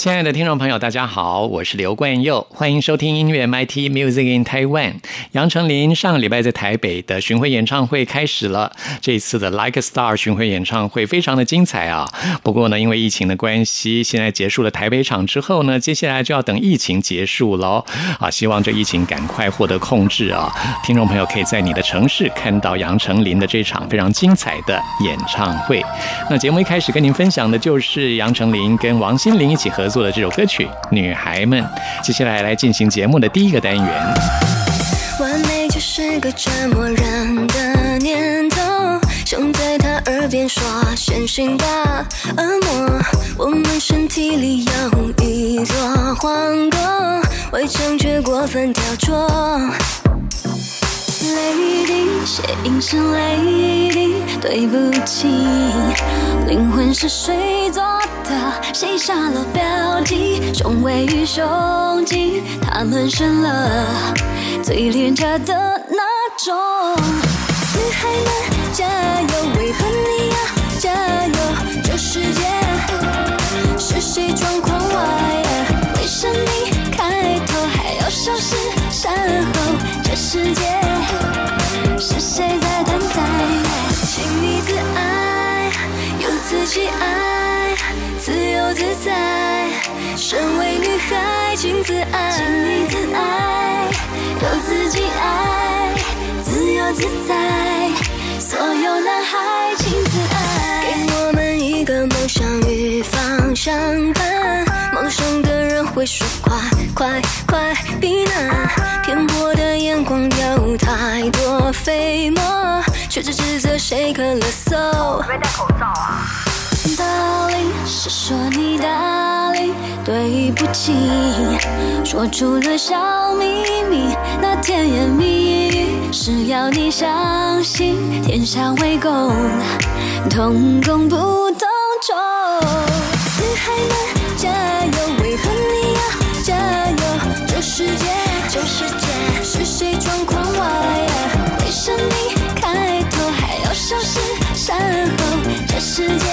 [0.00, 4.94] 亲爱的听众朋友，大家好，我是刘冠佑，欢迎收听音乐 MIT Music in Taiwan。
[5.32, 8.72] 杨丞琳上个礼拜在台北的巡回演唱会开始了，
[9.02, 12.08] 这次的 Like a Star 巡回演唱会非常的精彩啊。
[12.42, 17.84] 不过呢，因为疫情的关系，现在结束了台北场之后呢，接下来就要等疫情结束喽
[18.18, 18.30] 啊。
[18.30, 20.50] 希望这疫情赶快获得控制啊。
[20.82, 25.84] 听众朋友可以在你的城市看到杨丞琳的这场非常精彩的演唱会。
[26.30, 29.89] 那节目一开始跟您分享的就是杨丞琳跟王心凌一起合。
[29.90, 31.62] 做的这首歌曲《女孩们》，
[32.02, 34.14] 接下来来进行节目的第一个单元。
[35.18, 38.56] 完美就是个折磨人的念头，
[39.26, 40.62] 想在他耳边说
[40.96, 43.00] 先行吧，恶魔。
[43.36, 45.76] 我们身体里有一座
[46.14, 46.80] 皇宫，
[47.52, 49.99] 围城却过分雕琢。
[51.26, 55.28] Lady，写音是 Lady，对不起，
[56.48, 57.82] 灵魂是谁做
[58.24, 58.30] 的？
[58.72, 60.40] 谁下了标记？
[60.54, 64.14] 雄伟与胸襟，他们生了
[64.62, 65.54] 最廉价的
[65.90, 66.02] 那
[66.42, 66.56] 种。
[67.74, 68.86] 女孩们加
[69.20, 70.36] 油，为何你要
[70.78, 71.34] 加油？
[71.84, 72.40] 这世界
[73.78, 75.42] 是谁状况外？
[75.96, 76.50] 为什么
[76.90, 78.56] 开头还要消失
[78.90, 79.76] 身后？
[80.02, 80.89] 这世界。
[81.98, 83.22] 是谁在等待？
[83.92, 85.70] 请你自爱，
[86.18, 87.74] 有自己爱，
[88.18, 89.08] 自由自在。
[90.16, 93.88] 身为女孩，请自爱，请你自爱，
[94.42, 95.94] 有自己爱，
[96.42, 97.34] 自由自在。
[98.38, 104.19] 所有男孩，请自爱，给我们一个梦想与方向。
[106.00, 106.56] 会说快
[106.94, 108.70] 快快，避难。
[109.04, 112.42] 偏颇的眼光有太多飞沫，
[113.10, 115.18] 却只指责谁咳了嗽。
[115.28, 116.24] 没戴口罩啊
[116.96, 120.94] ？Darling，是说你 Darling，对不起，
[122.02, 124.16] 说出了小秘密。
[124.40, 129.34] 那甜言蜜语是要你相信，天下为公，
[130.30, 131.68] 同工不同
[132.00, 132.14] 酬。
[133.38, 134.20] 女孩们。
[134.40, 134.92] 加油！
[135.22, 135.79] 为何你？
[137.80, 138.04] 世界，
[138.50, 139.06] 这世界
[139.42, 141.06] 是谁状况外？
[141.64, 141.98] 为什么
[142.28, 144.20] 你开头还要消失
[144.54, 144.76] 身
[145.16, 145.22] 后？
[145.66, 146.26] 这世界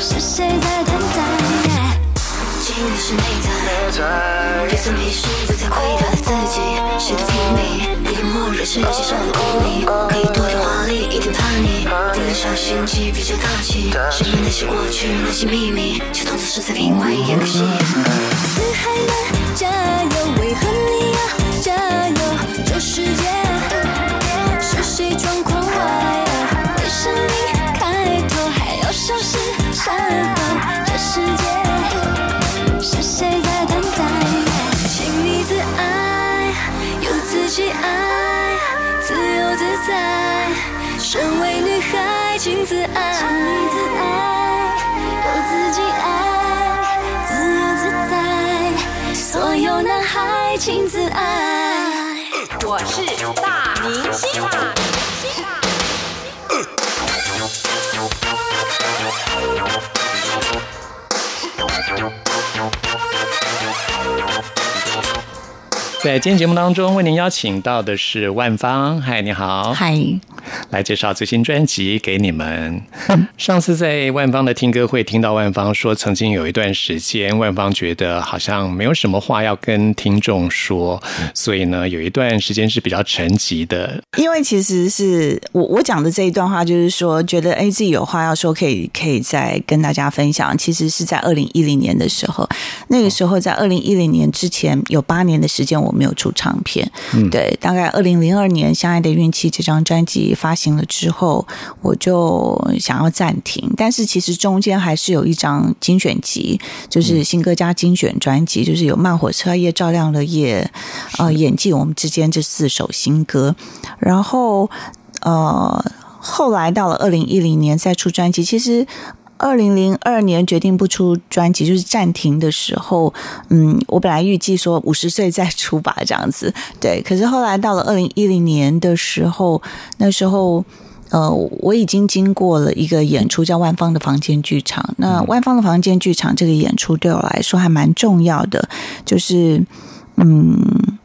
[0.00, 1.20] 是谁在等待？
[2.62, 3.50] 请你是内在，
[4.68, 6.60] 别做迷失，不再亏待了自己。
[6.98, 11.86] 谁都拼命，你用默认是接受了污名，可以多点华丽，一点叛逆。
[12.34, 13.90] 小心机，比较大气。
[14.10, 17.60] 身边那些过去，那些秘密，就当作是在品味演个戏。
[17.60, 17.64] 女
[18.74, 19.66] 孩们加
[20.02, 21.18] 油，为何你要
[21.62, 21.72] 加
[22.08, 22.14] 油？
[22.66, 23.22] 这世界
[24.60, 26.24] 是谁状况外？
[26.76, 27.18] 为什么
[27.72, 29.38] 开头还要消失
[29.72, 30.35] 身
[66.02, 69.00] 在今天节目当中，为您邀请到的是万芳。
[69.00, 69.72] 嗨，你好。
[69.72, 69.96] 嗨。
[70.70, 72.82] 来介绍最新专辑给你们。
[73.36, 81.02] 上次在万方的听歌会听到万方说，曾经有一段时间，万方觉得好像没有什么话要跟听众说，
[81.34, 84.02] 所以呢，有一段时间是比较沉寂的。
[84.18, 90.56] 因为其实是我我讲的这一段话，就是说觉得哎自己有话要说，可以可以再跟大家分享。
[90.56, 92.48] 其实是在二零一零年的时候，
[92.88, 96.90] 那个时候在二零一零年之前有八年的时间我没有出唱片。
[97.14, 100.35] 嗯，对，大概二零零二年《相爱的运气》这张专辑。
[100.36, 101.44] 发行了之后，
[101.80, 110.70] 我就想要暂停，但是其实中间还是有一张精选集，就是新歌加精选专辑，就是有《慢火车夜》《照亮了夜》
[111.18, 113.56] 呃，《演技我们之间》这四首新歌，
[113.98, 114.70] 然后
[115.22, 115.84] 呃，
[116.20, 118.86] 后来到了二零一零年再出专辑，其实。
[119.38, 123.12] 二零零二年决定不出专辑，就是暂停的时候。
[123.50, 126.52] 嗯，我本来预计说五十岁再出吧，这样子。
[126.80, 129.60] 对，可是后来到了二零一零年的时候，
[129.98, 130.64] 那时候
[131.10, 131.30] 呃，
[131.60, 134.94] 我已经经过了一个演出，叫万方的房间剧场。
[134.98, 138.68] 那万方的房间剧场这个演出对我来说还蛮重要的，
[139.04, 139.64] 就是
[140.16, 140.98] 嗯。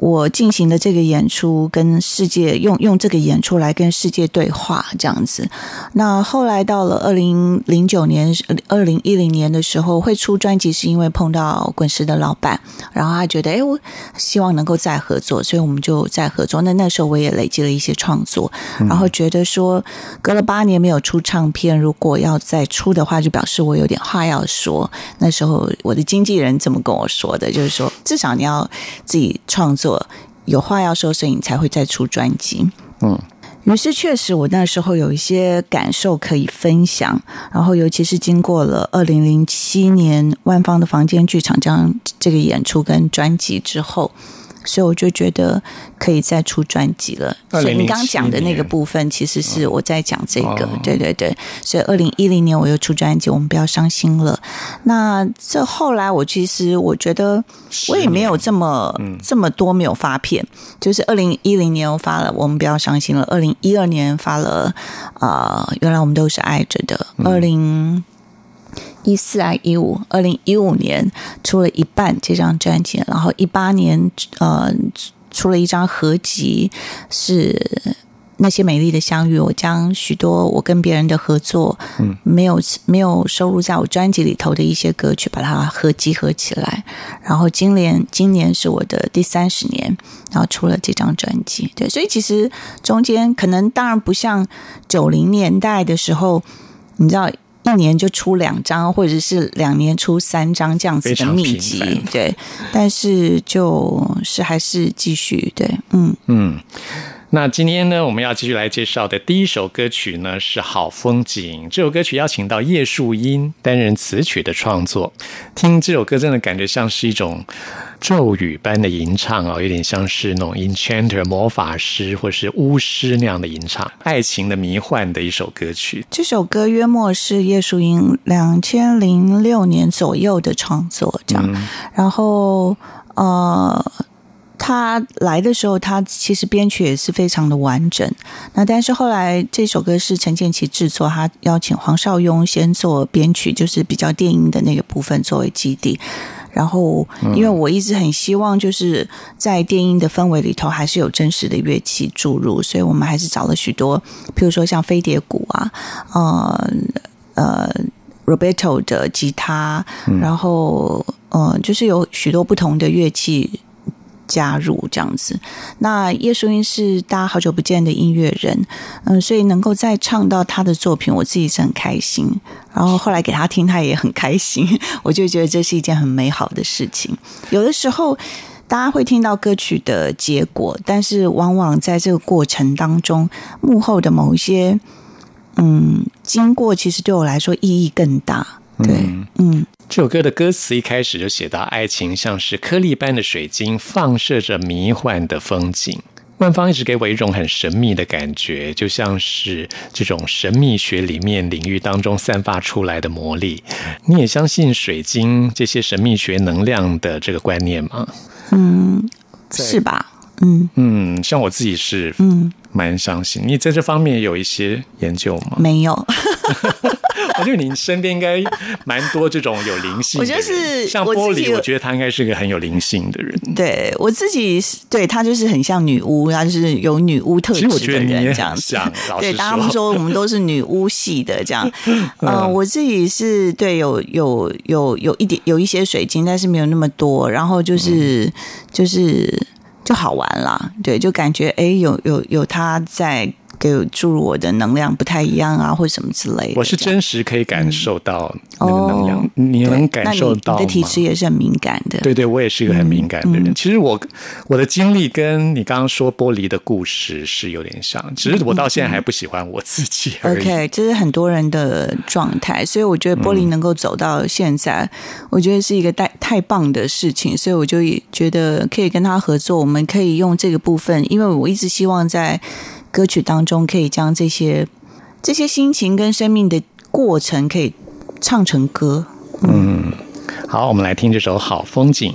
[0.00, 5.46] 我进行的这个演出，跟世界用用这个演出来跟世界对话，这样子。
[5.92, 8.34] 那后来到了二零零九年、
[8.66, 12.58] 二零一零年的时候，会出专辑，是因为碰到滚石的老板，
[12.94, 13.78] 然后他觉得，哎，我
[14.16, 16.62] 希望能够再合作，所以我们就再合作。
[16.62, 19.84] 那那时候我也累积了一些创作，然后觉得说，
[20.22, 24.90] 隔了八年没有出唱片，如果要再出的话，就表示我有点话要说。
[25.18, 28.66] 那时候我的经纪人这么跟我说的，就是说，至少你要
[29.04, 29.89] 自己创作。
[30.44, 32.68] 有话要说，所以你才会再出专辑。
[33.00, 33.18] 嗯，
[33.64, 37.22] 于是确实，我那时候有一些感受可以分享。
[37.52, 44.10] 然后，尤其是经过了二零零七年万方的房间剧场这样这个演出跟专辑之后。
[44.64, 45.62] 所以我就觉得
[45.98, 47.36] 可以再出专辑了。
[47.50, 51.36] 所以你刚讲的那个部分，其实是我在讲这个，对对对。
[51.62, 54.38] 所以二零一零年我又出专辑，我们不要伤心了。
[54.84, 57.42] 那这后来我其实我觉得
[57.88, 60.46] 我也没有这么这么多没有发片，
[60.80, 63.22] 就是二零一零年我发了，我们不要伤心了。
[63.30, 64.74] 二零一二年发了
[65.20, 67.06] 呃，原来我们都是爱着的。
[67.24, 68.04] 二零。
[69.02, 71.10] 一四啊，一五，二零一五年
[71.42, 74.70] 出了一半这张专辑，然后一八年呃
[75.30, 76.70] 出了一张合集，
[77.08, 77.58] 是
[78.36, 79.38] 那些美丽的相遇。
[79.38, 86.84] 我将许多我跟别人的合作，嗯，没有没有收录在我专辑里头的一些歌曲，把它合集合起来。
[87.22, 89.96] 然后今年今年是我的第三十年，
[90.30, 91.72] 然后出了这张专辑。
[91.74, 92.50] 对，所以其实
[92.82, 94.46] 中间可能当然不像
[94.88, 96.42] 九零年代的时候，
[96.96, 97.30] 你知道。
[97.72, 102.34] 一年就出两张，或者是两年出三张这样子的秘籍，对。
[102.72, 106.60] 但是就是还是继续对，嗯嗯。
[107.32, 111.66] 那今天呢，我们要继续来介绍的第一首歌曲呢是《好风景》。
[111.68, 115.12] 这首歌曲邀请到叶树英担任词曲的创作。
[115.54, 117.44] 听这首歌，真的感觉像是一种
[118.00, 126.04] 咒语般的吟唱哦，有点像是那种 enchanter 魔法师或是巫师那样的吟唱，爱情的迷幻的一首歌曲。
[126.10, 131.68] 这首歌约莫是叶树英两千零六年左右的创作，这样。
[131.94, 132.76] 然后
[133.14, 133.92] 呃。
[134.62, 138.08] 他来的时候，他其实编曲也是非常的完整。
[138.52, 145.98] 那但是后来这首歌是陈建奇制作，他邀请黄少雍先做编曲，就是比较电音的那个部分作为基地。
[146.52, 149.08] 然后，因为我一直很希望就是
[149.38, 153.98] 在电音的氛围里头，还是有真实的乐器注入，所以我们还是找了许多，
[154.36, 155.72] 譬如说像飞碟鼓啊，
[156.12, 156.70] 呃
[157.34, 157.72] 呃
[158.26, 159.82] ，Roberto 的吉他，
[160.20, 163.60] 然后呃，就是有许多不同的乐器。
[164.30, 165.38] 加入这样子，
[165.80, 168.64] 那叶淑英是大家好久不见的音乐人，
[169.02, 172.30] 嗯，所以能够再唱到他的作品，我自己是很开心。
[172.72, 174.64] 然后后来给他听，他也很开心，
[175.02, 177.14] 我就觉得这是一件很美好的事情。
[177.50, 178.16] 有的时候
[178.68, 183.28] 大家会听到歌曲的结果，但是往往在这个过程当中，
[183.60, 184.78] 幕后的某一些
[185.56, 188.46] 嗯经过，其实对我来说意义更大。
[188.78, 188.94] 对，
[189.38, 189.66] 嗯。
[189.90, 196.00] 这首歌的歌词一开始就写到：“爱情像是颗粒般的水晶，放射着迷幻的风景。”
[196.38, 203.64] 万芳一直给我一种很神秘的感觉，就像是这种神秘学里面领域当中散发出来的魔力。
[204.06, 208.06] 你也相信水晶这些神秘学能量的这个观念吗？
[208.52, 209.04] 嗯，
[209.50, 210.06] 是吧？
[210.42, 213.42] 嗯嗯，像我自己是嗯蛮伤心。
[213.44, 215.56] 你在这方面有一些研究吗？
[215.58, 215.92] 没有。
[217.38, 218.42] 我觉得你身边应该
[218.84, 220.20] 蛮多这种有灵性。
[220.20, 223.38] 我就是像玻璃，我觉得他应该是个很有灵性的人。
[223.54, 228.76] 对我自己，对他就是很像女巫，他就是有女巫特质的人这样子。
[229.20, 231.70] 对，他们说我们都是女巫系的这样。
[232.20, 237.30] 嗯， 我自己是对有有有有一点有一些水晶，但是没有那么多。
[237.30, 238.30] 然后就是
[238.72, 239.32] 就是
[239.90, 243.32] 就好玩了，对，就感觉哎有有有他在。
[243.60, 246.54] 给我注入我的能量不太一样啊，或什么之类的。
[246.56, 250.60] 我是真实可以感受到那个能量，哦你能对感受到吗？
[250.60, 252.00] 你你的体质也是很敏感的。
[252.00, 253.48] 对对，我也是一个很敏感的人。
[253.50, 254.00] 嗯其实我
[254.46, 260.40] 我的经历跟你刚刚说玻璃的故事是有点像，只是我到现在还不喜欢我自己而已。
[260.40, 264.88] OK，这是很多人的状态，所以我觉得玻璃能够走到现在，
[265.28, 272.40] 我觉得是一个太太棒的事情，所以我就也觉得可以跟他合作，我们可以用这个部分，因为我一直希望在
[272.90, 274.66] 歌曲当中可以将这些
[275.22, 277.74] 这些心情跟生命的过程可以
[278.20, 279.06] 唱成歌。
[279.42, 279.92] 嗯
[280.48, 282.14] 好，我们来听这首《好风景》。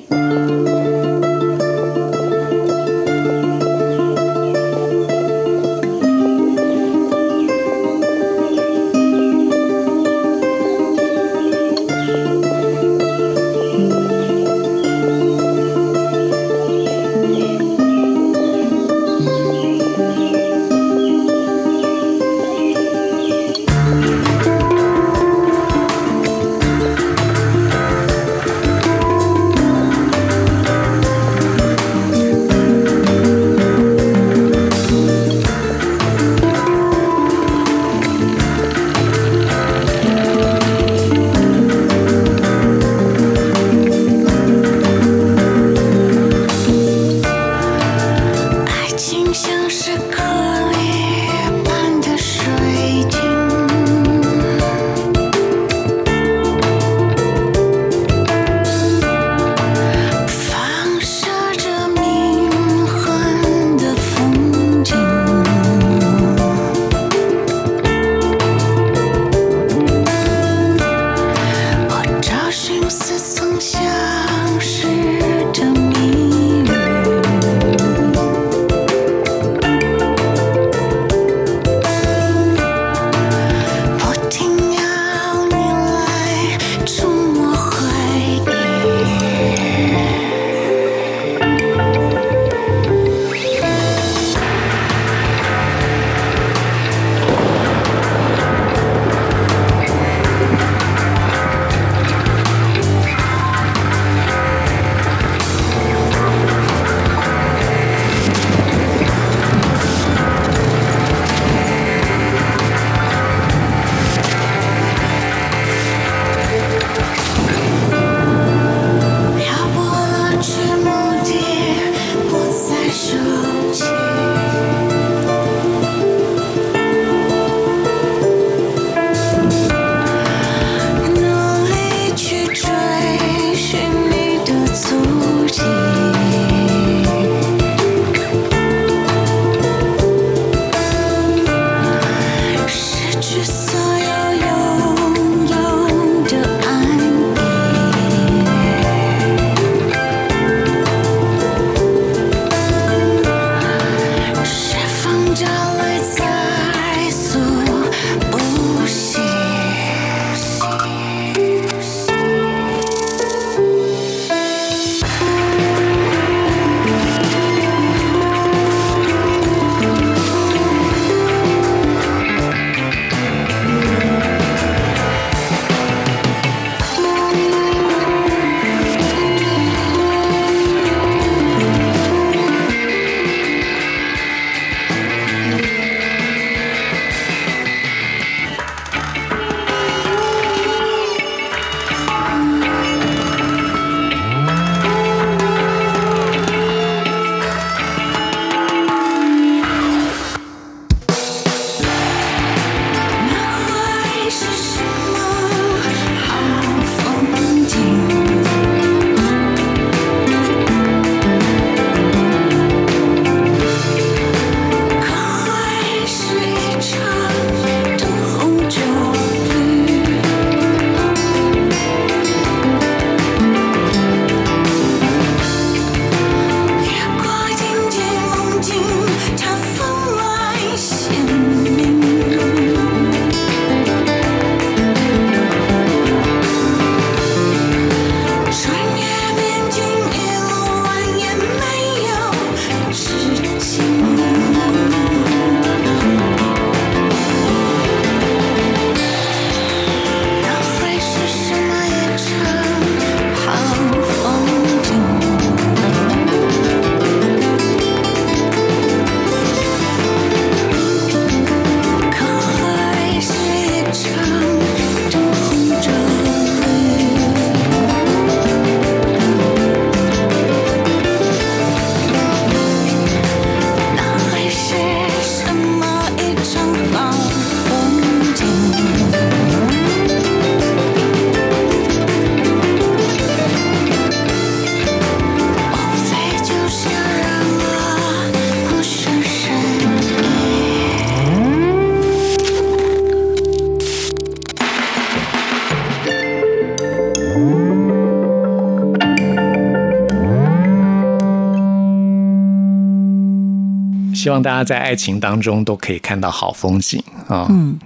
[304.25, 307.45] 希望大家在爱情当中都可以看到好风景啊。
[307.51, 307.77] 嗯，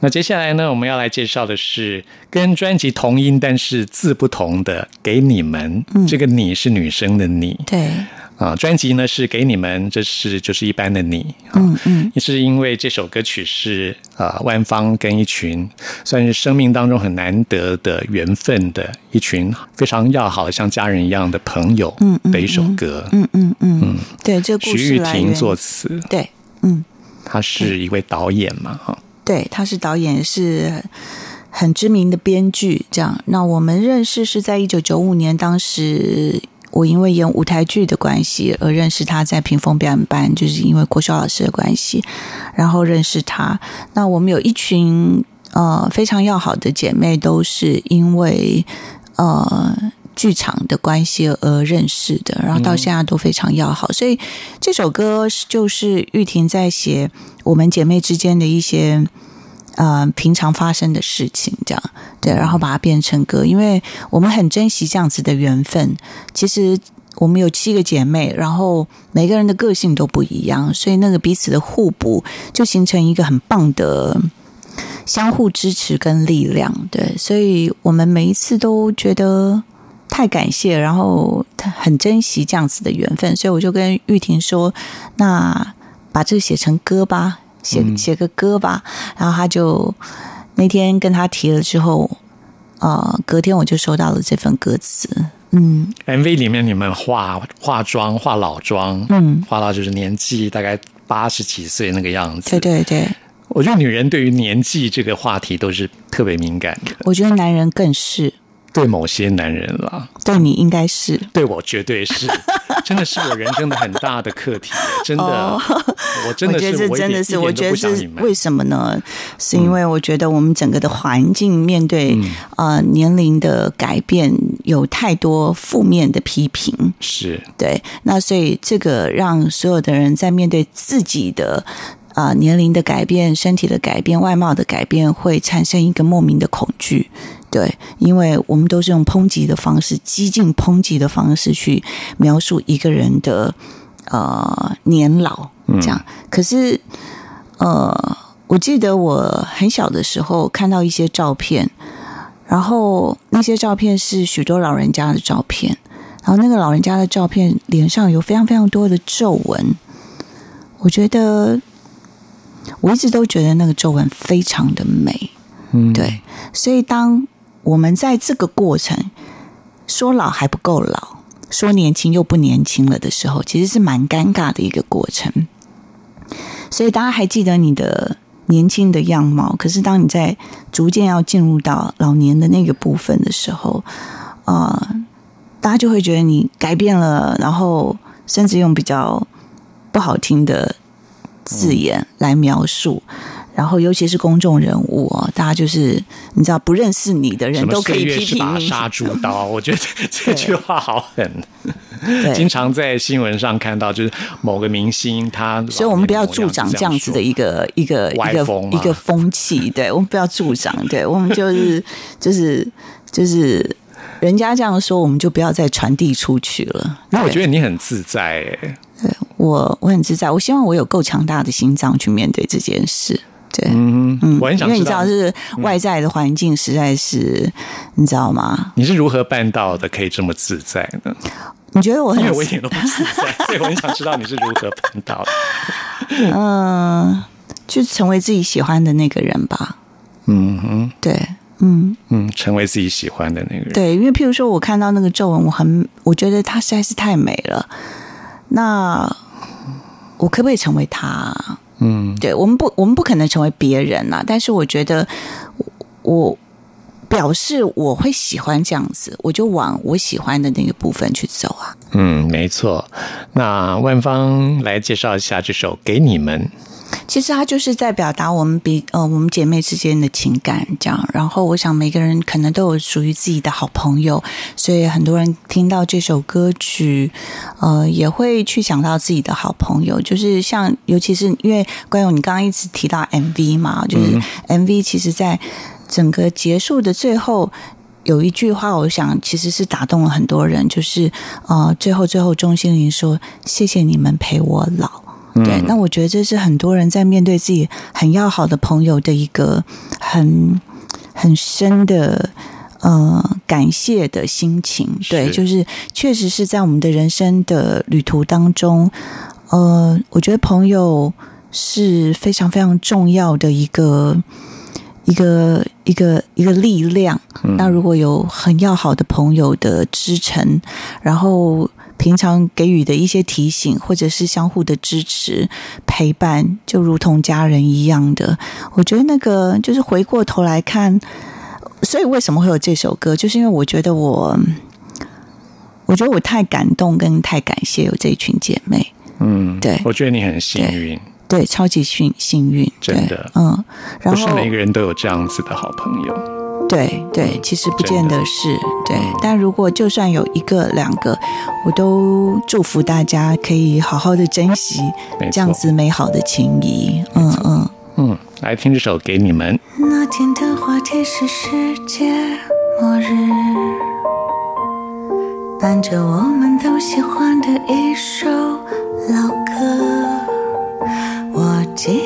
[0.00, 5.84] 那接下来呢，我们要来介绍的是跟专辑同音但是字不同的《给你们》。
[6.08, 7.90] 这个“你”是女生的“你对，”
[8.36, 11.34] 啊，专辑呢是给你们，这是就是一般的你。
[11.54, 15.68] 嗯嗯，也是因为这首歌曲是呃万芳跟一群
[16.04, 23.06] 算是生命当中很难得的缘分的一群非常要好像家人一样的朋友嗯嗯的一首歌。
[23.12, 26.28] 嗯嗯嗯，对，这故徐玉婷作词，对，
[26.62, 26.84] 嗯，
[27.24, 30.82] 他是一位导演嘛，哈，对，他是导演，是
[31.50, 32.86] 很知名的编剧。
[32.90, 42.02] 这样，那我们认识是在一九九五年，当时我因为演舞台剧的关系而认识他，在屏风表演班，就是因为郭晓老师的关系，
[42.54, 43.60] 然后认识他。
[43.94, 48.66] 那我们有一群呃非常要好的姐妹，都是因为
[49.16, 49.92] 呃。
[50.14, 54.18] 剧场的关系而认识的，然后到现在都非常要好，所以
[54.60, 57.10] 这首歌就是玉婷在写
[57.44, 59.02] 我们姐妹之间的一些
[59.76, 61.82] 呃平常发生的事情，这样
[62.20, 65.96] 对，然后把它变成歌，因为我们很珍惜这样子的缘分。
[66.32, 66.78] 其实
[67.16, 74.20] 我们有七个姐妹，然后每个人的个性都不一样，所以那个彼此的互补就形成一个很棒的。
[75.04, 79.60] 相互支持跟力量，对，所以我们每一次都觉得
[80.08, 81.44] 太感谢，然后
[81.76, 84.72] 很珍惜这样子的缘分，所以我就跟玉婷说
[85.18, 85.74] ：“那
[86.12, 88.82] 把这个写成歌吧，写写个歌吧。
[89.16, 89.94] 然后他就
[90.56, 92.10] 那天跟他提了之后，
[92.80, 95.08] 呃，隔天我就收到了这份歌词。
[95.54, 102.50] 嗯 MV 里面你们化化妆化老妆，嗯，化到就是年纪大概八十几岁那个样子。
[102.50, 103.06] 对对对，
[103.48, 108.32] 我觉得女人对于年纪这个话题都是特别敏感的，我觉得男人更是，
[108.72, 111.20] 对某些男人啦，对你应该是。
[111.34, 112.26] 对我绝对是，
[112.84, 114.72] 真的是我人生的很大的课题，
[115.04, 115.60] 真的，哦
[116.28, 119.00] 我真的是我觉得这真的是，我觉得是为什么呢？
[119.38, 124.32] 是因为我觉得我们整个的环境面对、嗯呃年龄的改变
[124.64, 131.64] 有太多负面的批评，是对，那所以这个让所有的人在面对自己的。
[132.14, 137.10] 啊、年龄的改变、身体的改变、外貌的改变，会产生一个莫名的恐惧。
[137.50, 141.82] 对，因为我们都是用抨击的方式、激进抨击的方式去
[142.16, 143.54] 描述一个人的
[144.06, 146.02] 呃年老，这样。
[146.30, 146.80] 可是，
[147.58, 151.70] 呃，我记得我很小的时候看到一些照片，
[152.46, 155.76] 然后那些照片是许多老人家的照片，
[156.24, 159.74] 然后那个老人家的照片脸上有非常非常多的皱纹，
[160.78, 161.60] 我觉得
[162.80, 165.30] 我一直都觉得那个皱纹非常的美，
[165.72, 166.20] 嗯，对，
[166.52, 167.26] 所以当
[167.62, 169.10] 我们在这个过程
[169.86, 171.16] 说老还不够老，
[171.50, 175.46] 说年轻又不年轻了的时候，其实是蛮尴尬的一个过程。
[176.70, 180.36] 所以大家还记得你的年轻的样貌，可是当你在
[180.70, 183.84] 逐渐要进入到老年的那个部分的时候，
[184.46, 185.04] 呃，
[185.60, 187.96] 大家就会觉得你改变了，然后
[188.26, 189.26] 甚至用比较
[189.90, 190.74] 不好听的
[191.44, 193.02] 字眼来描述。
[193.54, 196.02] 然后，尤其是公众人物哦，大家就是
[196.32, 199.44] 你知道，不认识你的人都可以批评杀猪刀？
[199.46, 199.78] 我觉得
[200.10, 201.30] 这句话好狠。
[202.00, 211.84] 对经常在新闻上看到，就是某个明星他，所以我们不要助长这样子的一个一个一个一个风气， 对我们不要助长，对我们就是
[212.18, 212.66] 就是
[213.10, 213.76] 就是
[214.20, 217.00] 人家这样说，我们就不要再传递出去了。
[217.10, 218.58] 那我觉得得你很自在
[219.02, 223.20] 哎，我我很自在，我希望我有够强大的心脏去面对这件事。
[223.54, 227.52] 对，嗯嗯，我很想因为你知道，是外在的环境实在是，
[227.96, 228.72] 你知道吗？
[228.76, 231.14] 你是如何办到的，可以这么自在呢？
[231.74, 235.30] 你觉得我很因为我一点都不自在，所以我很想知道你是如何办到的。
[236.34, 237.22] 嗯，
[237.66, 239.76] 就成为自己喜欢的那个人吧。
[240.26, 243.72] 嗯哼，对，嗯，嗯，成为自己喜欢的那个人。
[243.72, 247.68] 对，因为譬如说我看到那个皱纹，我很我觉得它实在是太美了。
[248.54, 249.04] 那
[250.18, 251.34] 我可不可以成为他？
[251.78, 254.22] 嗯，对我们不，我们不可能成为别人啦。
[254.26, 255.06] 但是我觉得
[255.56, 255.66] 我，
[256.02, 256.38] 我
[257.08, 261.76] 表示我会喜欢这样子，我就往我喜欢的那个部分去走啊。
[261.92, 262.84] 嗯，没错。
[263.32, 266.40] 那万芳来介绍一下这首《给你们》。
[267.12, 271.06] 其实它就是在表达我们比呃我们姐妹之间的情感，这样。
[271.12, 274.24] 然后我想每个人可能都有属于自己的好朋友，
[274.56, 277.12] 所以很多人听到这首歌曲，
[277.60, 280.00] 呃，也会去想到自己的好朋友。
[280.00, 285.38] 就是像，尤其是因为关勇你刚刚一直提到 MV 嘛，就是 MV 其实在
[285.86, 287.52] 整个结束的最后。
[288.04, 291.12] 有一句话，我想其实是打动了很多人，就是
[291.46, 294.90] 呃，最后最后钟欣凌说：“谢谢你们陪我老。”
[295.34, 299.64] 对，那我觉得这是很多人在面对自己很要好的朋友的一个
[300.00, 300.60] 很
[301.12, 302.30] 很深的
[302.80, 304.88] 呃感谢的心情。
[305.08, 308.90] 对，就是确实是在我们的人生的旅途当中，
[309.50, 311.12] 呃，我觉得朋友
[311.50, 314.22] 是非常非常重要的一个。
[315.04, 317.20] 一个一个一个力量，
[317.58, 320.60] 那如果有很要好的朋友的支撑，
[321.02, 325.48] 然后平常给予的一些提醒，或者是相互的支持
[325.86, 328.36] 陪伴，就如同家人一样的，
[328.74, 331.00] 我觉得那个就是回过头来看，
[331.82, 334.36] 所以为什么会有这首歌，就是因为我觉得我，
[335.86, 339.80] 我觉得我太感动跟太感谢有这一群姐妹，嗯，对。
[339.84, 343.30] 我觉得你很幸运，对，超级幸幸运，真的。
[343.34, 343.64] 嗯，
[344.00, 346.41] 然后不是每个人都有这样子的好朋友。
[346.68, 348.48] 对对，其实不见得是
[348.86, 351.18] 对嗯，但如果就算有一个两个，
[351.66, 354.80] 我都祝福大家可以好好的珍惜
[355.30, 357.04] 这样子美好的情谊。
[357.14, 359.58] 嗯嗯，嗯，来听这首给你们。
[359.76, 361.50] 那天的话题是世
[361.86, 362.10] 界
[362.80, 363.06] 末日，
[365.60, 369.52] 伴着我们都喜欢的一首老歌。
[371.34, 372.00] 我记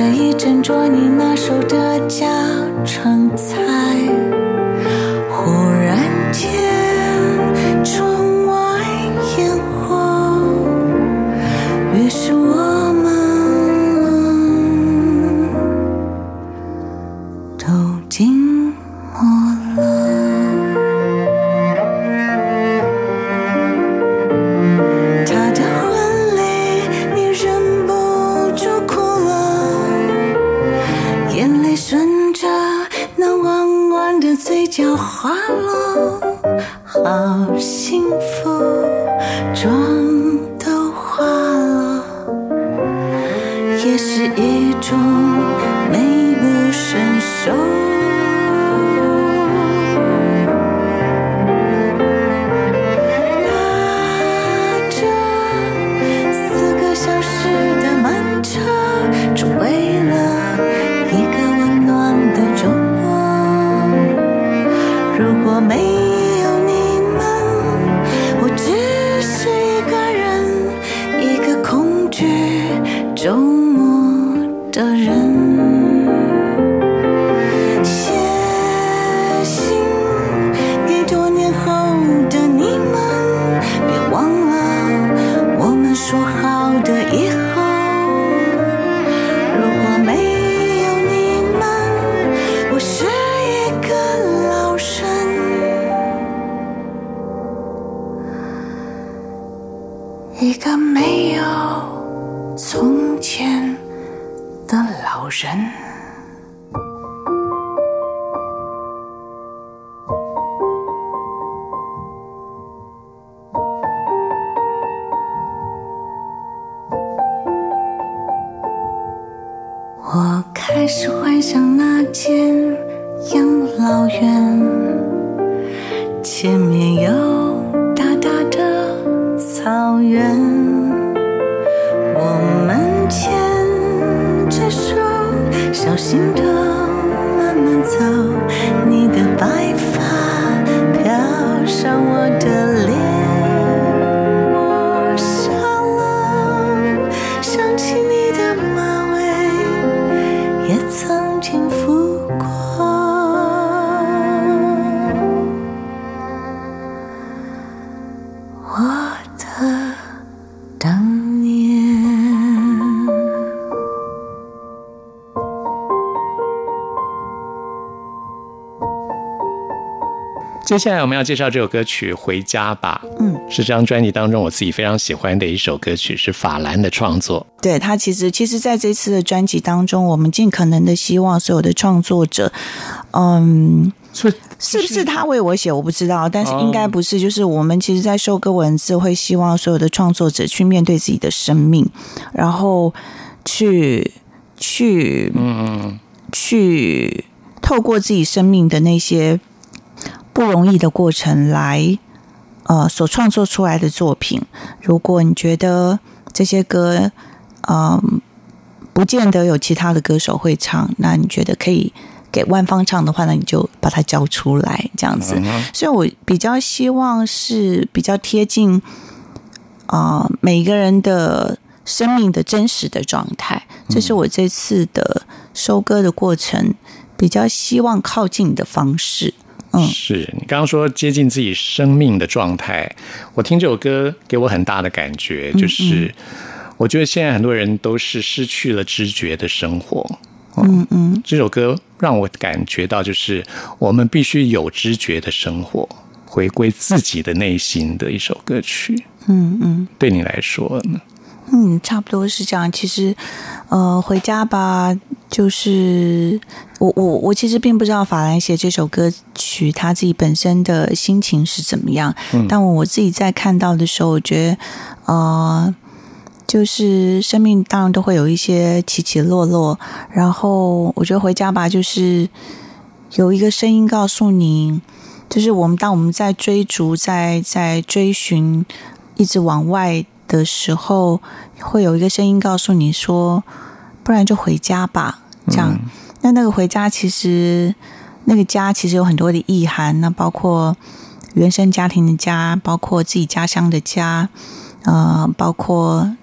[0.00, 2.59] 可以斟酌你拿手的家。
[31.90, 32.46] 顺着
[33.16, 36.20] 那弯弯的嘴角滑落，
[36.84, 38.48] 好幸福，
[39.52, 39.72] 妆
[40.56, 42.04] 都花了，
[43.84, 44.96] 也是一种
[45.90, 47.79] 美不胜收。
[120.12, 122.76] 我开始幻想那间
[123.32, 123.46] 养
[123.78, 124.60] 老院，
[126.20, 127.12] 前面有
[127.94, 130.29] 大大的草原，
[170.70, 177.44] 接下来我们要介绍这首歌曲《回家吧》，嗯，是这张专辑当中我自己非常喜欢的一首歌曲，是法兰的创作。
[177.60, 182.52] 对他其实其实在这次的专辑当中，我们尽可能的希望所有的创作者，
[183.10, 187.18] 嗯，是是不是他为我写我不知道，但是哦应该不是。
[187.18, 191.84] 就是我们其实，在收割文字会希望所有的创作者去面对自己的生命，
[192.32, 192.94] 然后
[193.44, 194.12] 去
[194.56, 197.24] 去嗯嗯去
[197.60, 199.40] 透过自己生命的那些
[200.40, 201.98] 不不容易的过程来
[202.62, 204.40] 呃所创作出来的作品。
[204.80, 206.00] 如果你觉得
[206.32, 207.12] 这些歌，
[207.68, 208.22] 嗯、
[208.94, 211.92] 不见得有其他的歌手会唱，那你觉得可以
[212.32, 215.34] 给万芳唱的话，那你就把它交出来，这样子。
[215.36, 218.80] 嗯所以我比较希望是比较贴近
[219.88, 225.20] 啊、呃每个人的生命的真实的状态，这是我这次的
[225.52, 226.74] 收割的过程
[227.18, 229.34] 比较希望靠近的方式。
[229.72, 232.90] 嗯是你刚刚说接近自己生命的状态，
[233.34, 236.12] 我听这首歌给我很大的感觉，就是
[236.76, 240.04] 我觉得现在很多人都是失去了知觉的生活。
[240.56, 243.44] 嗯嗯这首歌让我感觉到，就是
[243.78, 245.88] 我们必须有知觉的生活，
[246.26, 249.04] 回归自己的内心的一首歌曲。
[249.28, 251.00] 嗯嗯对你来说呢？
[251.52, 252.70] 嗯，差不多是这样。
[252.70, 253.14] 其实，
[253.68, 254.96] 呃，回家吧，
[255.28, 256.40] 就是
[256.78, 262.14] 我我我其实并不知道法兰写这首歌曲他自己本身的心情是怎么样，
[262.48, 265.74] 但我自己在看到的时候，我觉得，呃。
[266.46, 269.78] 就是生命当然都会有一些起起落落，
[270.10, 272.28] 然后我觉得回家吧，就是
[273.14, 274.80] 有一个声音告诉你，
[275.28, 278.66] 就是我们当我们在追逐、在在追寻，
[279.14, 281.20] 一直往外的时候，
[281.58, 283.42] 会有一个声音告诉你说，
[284.04, 285.18] 不然就回家吧。
[285.48, 285.76] 这样，
[286.22, 287.74] 那那个回家其实
[288.26, 290.76] 那个家其实有很多的意涵，那包括
[291.34, 294.28] 原生家庭的家，包括自己家乡的家，
[294.84, 296.16] 呃，包括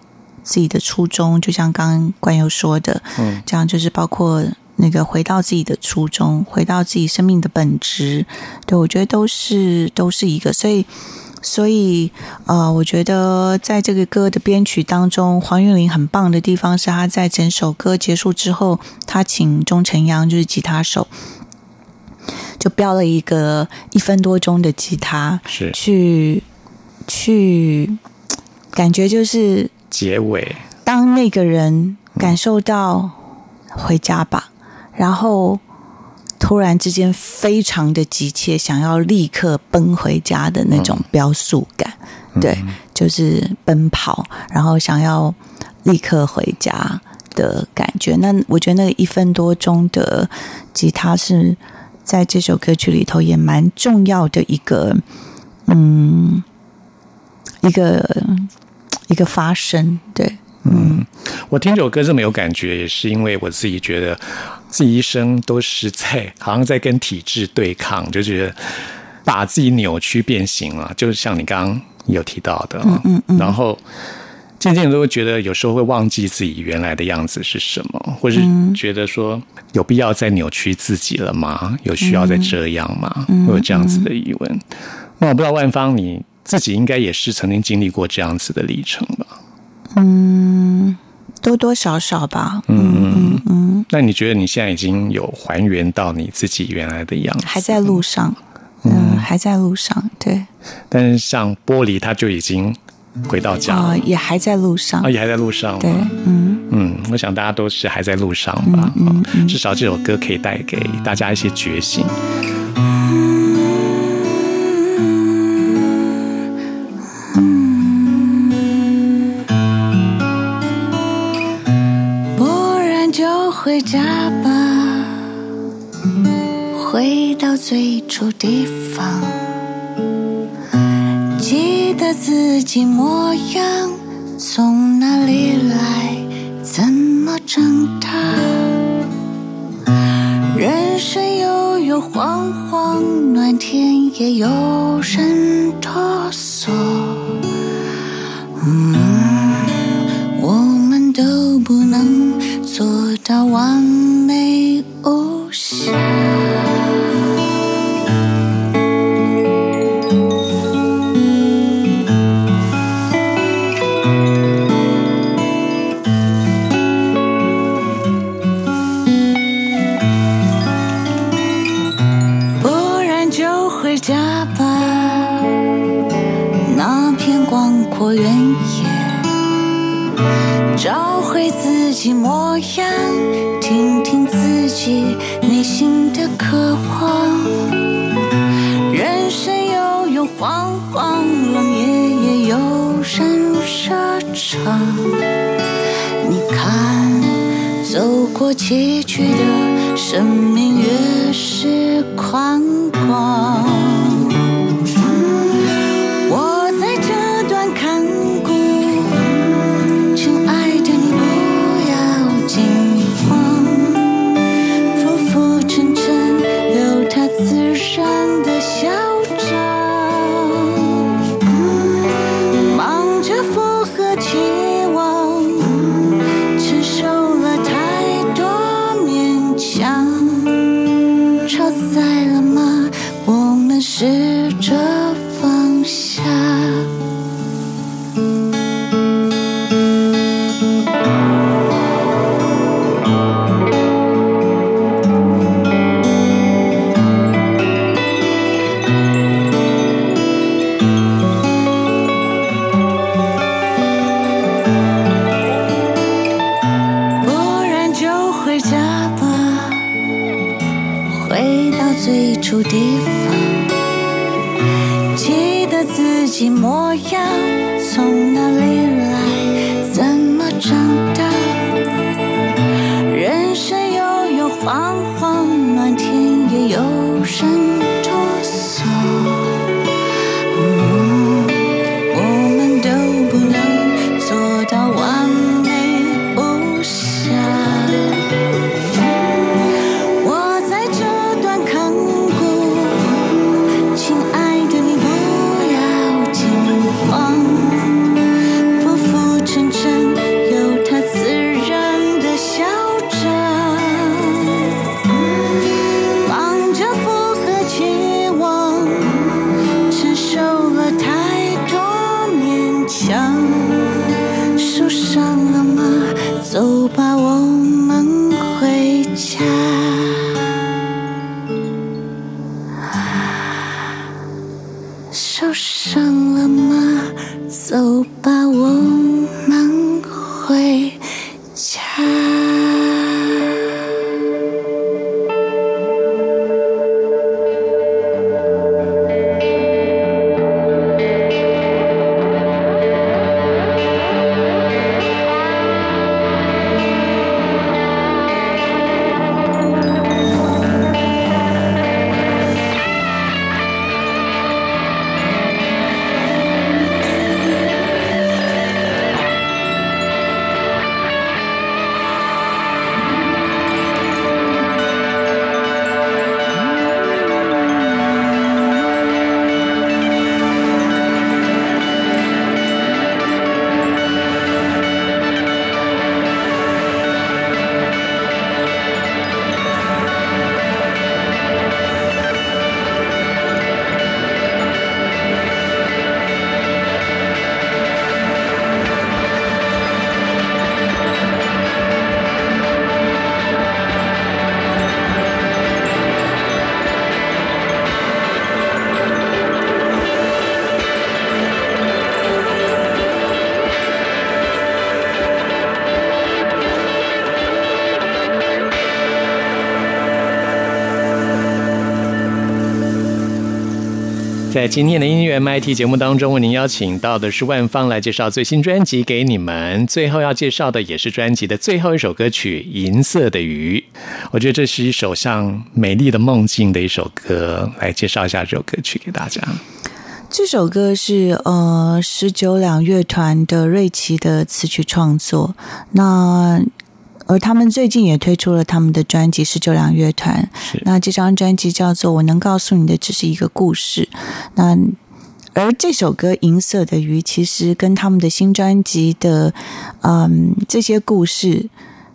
[0.43, 4.45] 自己的初衷，就像刚刚冠佑说的，嗯，这样就是包括
[4.77, 8.25] 那个回到自己的初衷，回到自己生命的本质，
[8.65, 10.85] 对我觉得都是都是一个，所以
[11.41, 12.11] 所以
[12.45, 21.07] 呃，我觉得在这个歌的编曲当中，黄韵玲很棒的地方是她在整首歌结束之后，她请钟晨阳就是吉他手。
[22.59, 26.43] 就标了一个一分多钟的吉他，是去
[27.07, 27.97] 去，
[28.71, 33.11] 感觉就是结尾，当那个人感受到
[33.69, 34.49] 回家吧，
[34.93, 35.59] 然后
[36.39, 41.91] 突然之间非常的急切，想要立刻奔回家的那种飙速感，
[42.39, 42.57] 对，
[42.93, 45.33] 就是奔跑，然后想要
[45.83, 47.01] 立刻回家
[47.35, 48.15] 的感觉。
[48.17, 50.29] 那我觉得那个一分多钟的
[50.73, 51.57] 吉他是
[52.03, 54.95] 在这首歌曲里头也蛮重要的一个，
[55.65, 56.43] 嗯，
[57.61, 58.23] 一个
[59.07, 60.37] 一个发声，对。
[61.49, 64.17] 我听这首歌这么有感觉，也是因为我自己觉得
[64.69, 68.55] 自己一生都是在好像在跟体制对抗，就觉得
[69.23, 73.77] 把自己扭曲变形了，就是像你刚刚有提到的，嗯嗯嗯，然后
[74.59, 78.41] 渐渐都会觉得有时候会忘记自己原来的样子是什么，或是
[78.75, 79.41] 觉得说
[79.73, 81.77] 有必要再扭曲自己了吗？
[81.83, 83.25] 有需要再这样吗？
[83.47, 84.59] 会有这样子的疑问。
[85.19, 89.25] 那我不知道万芳你自己应该也是曾经经历过这样子的历程吧？
[91.41, 97.45] 多多少少吧，嗯嗯，那你觉得你现在已经有还原到你自己原来的样子？
[97.45, 98.35] 还在路上，
[98.83, 100.45] 嗯，还在路上，对，
[100.89, 102.75] 但是像玻璃，它就已经
[103.27, 105.01] 回到家啊、了，也还在路上。
[105.01, 105.91] 啊，，也还在路上对。，
[106.25, 108.91] 嗯，嗯，我想大家都是还在路上吧。
[109.47, 112.05] 至少这首歌可以带给大家一些觉醒。
[123.67, 123.99] 回家
[124.45, 124.49] 吧，
[126.73, 129.05] 回到最初地方，
[131.37, 133.91] 记得自己模样，
[134.39, 136.15] 从哪里来，
[136.63, 138.07] 怎么长大。
[140.55, 143.03] 人生悠悠晃晃，
[143.33, 144.47] 暖天也有
[145.01, 145.91] 人哆
[146.31, 146.69] 嗦。
[148.53, 148.63] 我
[153.27, 153.96] 到完
[325.19, 327.01] 受伤了吗？
[327.49, 328.69] 走吧，我
[414.57, 419.85] 在今天的音乐 MIT 节目当中，为您邀请到的是万芳来介绍最新专辑给你们。
[419.85, 423.77] 最后要介绍的也是专辑的最后一首歌曲《银色的鱼》。
[424.31, 429.39] 我觉得这是一首像美丽的梦境的一首歌，来介绍一下这首歌曲给大家。
[430.27, 435.55] 这首歌是呃十九两乐团的瑞奇的词曲创作，
[435.91, 436.59] 那
[437.27, 440.49] 而他们最近也推出了他们的专辑《十九两乐团》。
[440.83, 444.09] 那这张专辑叫做《我能告诉你的只是一个故事》。
[444.55, 444.75] 那
[445.53, 449.53] 而这首歌《银色的鱼》其实跟他们的新专辑的
[450.01, 451.69] 嗯这些故事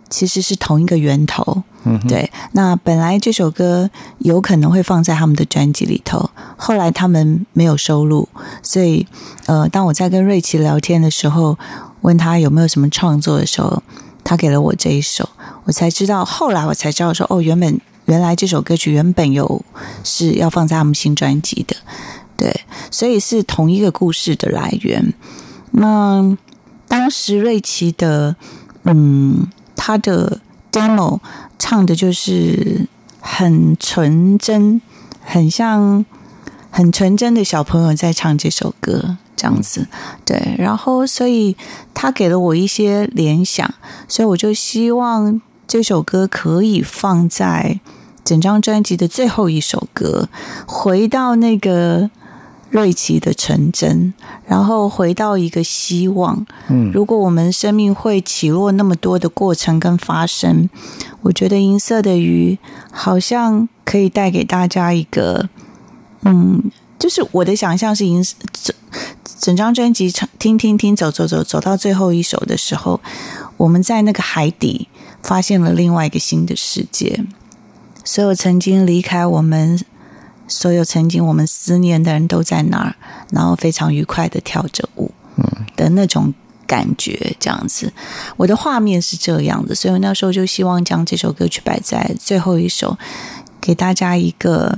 [0.09, 1.63] 其实是同一个源头。
[1.85, 3.89] 嗯，对，那本来这首歌
[4.19, 8.29] 有可能会放在他们的专辑里头，后来他们没有收录，
[8.61, 9.05] 所以
[9.47, 11.59] 呃，当我在跟瑞奇聊天的时候，
[11.99, 13.83] 问他有没有什么创作的时候，
[14.23, 15.29] 他给了我这一首，
[15.65, 19.63] 我才知道，后来我才知道说，哦，原本原来这首歌曲原本有
[20.03, 21.75] 是要放在他们新专辑的，
[22.35, 22.61] 对，
[22.91, 25.13] 所以是同一个故事的来源。
[25.71, 26.37] 那
[26.87, 28.35] 当时瑞奇的
[28.83, 30.39] 嗯，他的
[30.71, 31.19] demo
[31.57, 32.87] 唱的就是
[33.19, 34.81] 很纯真，
[35.21, 36.05] 很像
[36.69, 39.85] 很纯真的小朋友在唱这首歌，这样子。
[40.23, 41.57] 对，然后所以
[41.93, 43.69] 他给了我一些联想，
[44.07, 47.81] 所以我就希望这首歌可以放在
[48.23, 50.29] 整张专辑的最后一首歌，
[50.65, 52.09] 回到那个。
[52.73, 54.15] 瑞奇的成真，
[54.47, 56.43] 然后回到一个希望。
[56.69, 60.67] 嗯如果我们生命会起落那么多的过程跟发生，
[61.21, 62.57] 我觉得银色的鱼
[62.91, 65.47] 好像可以带给大家一个，
[66.23, 68.25] 嗯，就是我的想象是银
[69.43, 73.01] 整张专辑唱听听听走走走走到最后一首的时候，
[73.57, 74.87] 我们在那个海底
[75.21, 77.25] 发现了另外一个新的世界。
[78.05, 79.77] 所有曾经离开我们
[80.47, 82.95] 所有曾经我们思念的人都在那儿，
[83.31, 85.43] 然后非常愉快的跳着舞，嗯
[85.75, 86.33] 的那种
[86.65, 87.91] 感觉，这样子，
[88.37, 92.97] 我的画面是这样的，所以我那时候就希望将这首歌曲摆在最后一首，
[93.59, 94.77] 给大家一个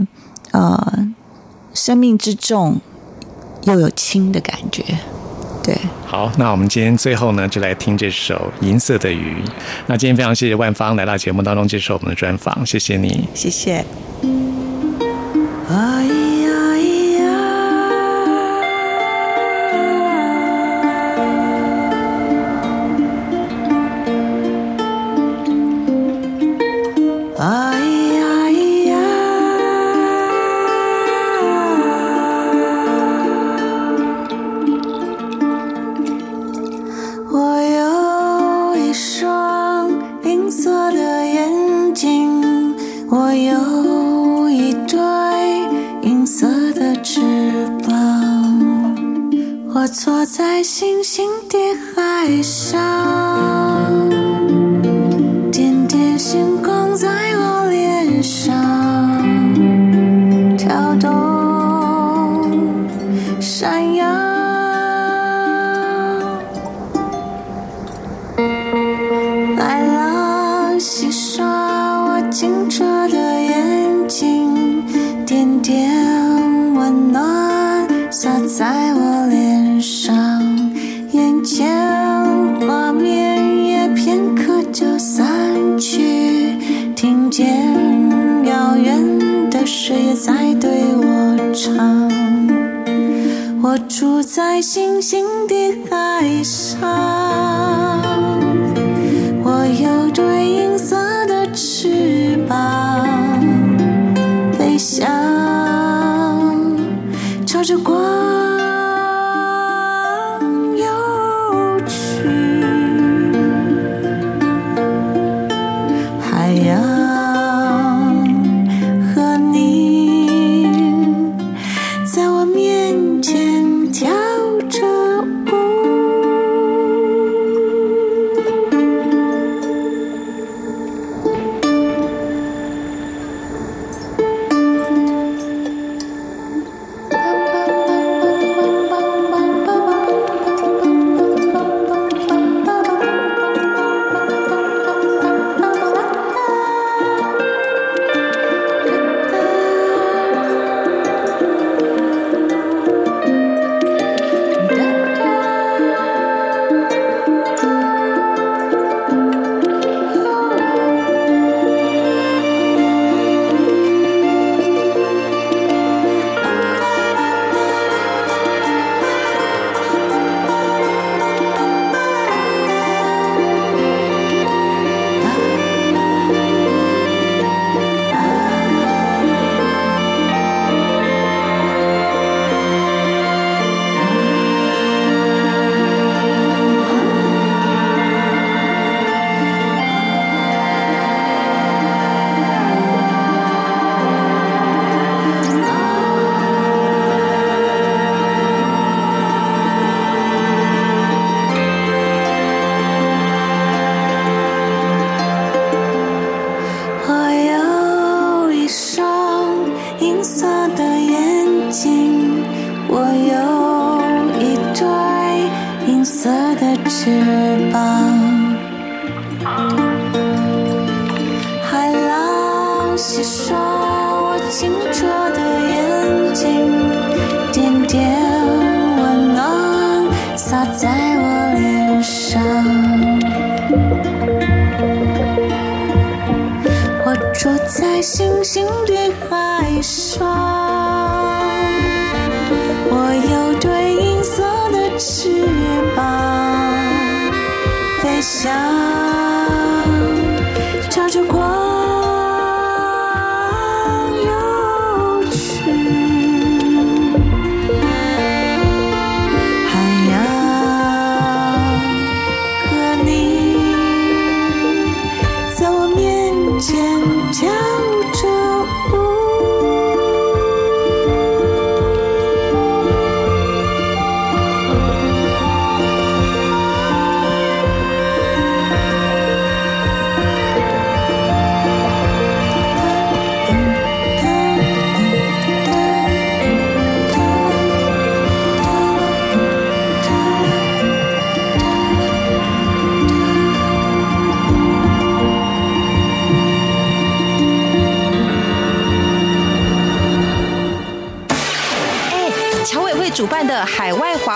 [0.49, 1.13] 呃，
[1.75, 2.81] 生命之重
[3.65, 4.83] 又有轻的感觉，
[5.63, 5.77] 对。
[6.05, 9.35] 好，那我们今天最后呢，就来听这首《银色的鱼》。
[9.87, 13.27] 那今天非常谢谢万芳来到节目当中接受我们的专访，谢谢你。
[13.33, 13.83] 谢谢。
[15.67, 16.24] 哎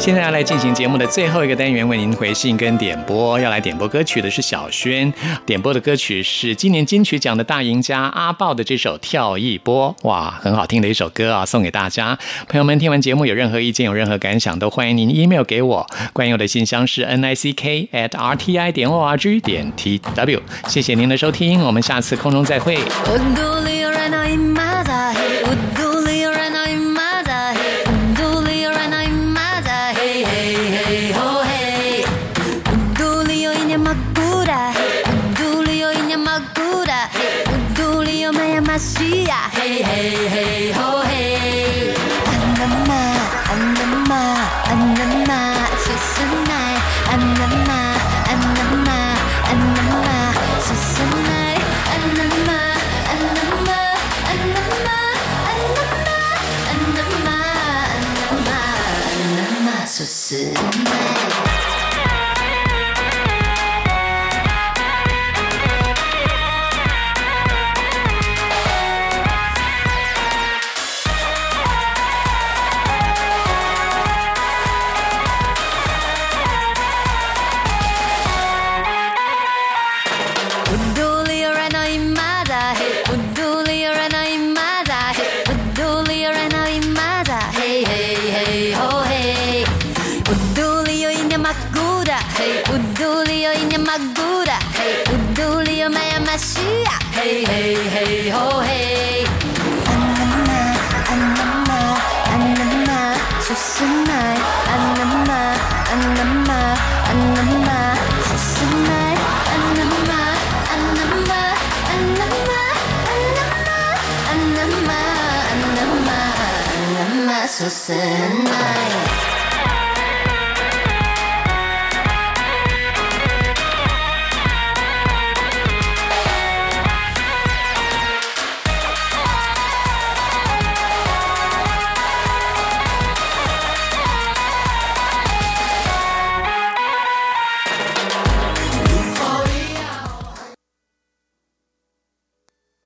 [0.00, 3.38] 现在要来进行节目的最后一个单元，为您回信跟点播。
[3.38, 5.12] 要来点播歌曲的是小轩，
[5.44, 9.94] 点播的歌曲是今年金曲奖的大赢家阿豹的这首《跳一波》。
[10.08, 12.18] 哇，很好听的一首歌啊，送给大家。
[12.48, 15.86] 朋友们，听完节目有任何意见、有任何感想，都欢迎您 email 给我。
[16.14, 20.40] 关于我的信箱是 n i c k at r t i 点 o r g 点 t w。
[20.66, 22.78] 谢谢您的收听，我们下次空中再会。
[60.00, 61.29] So sit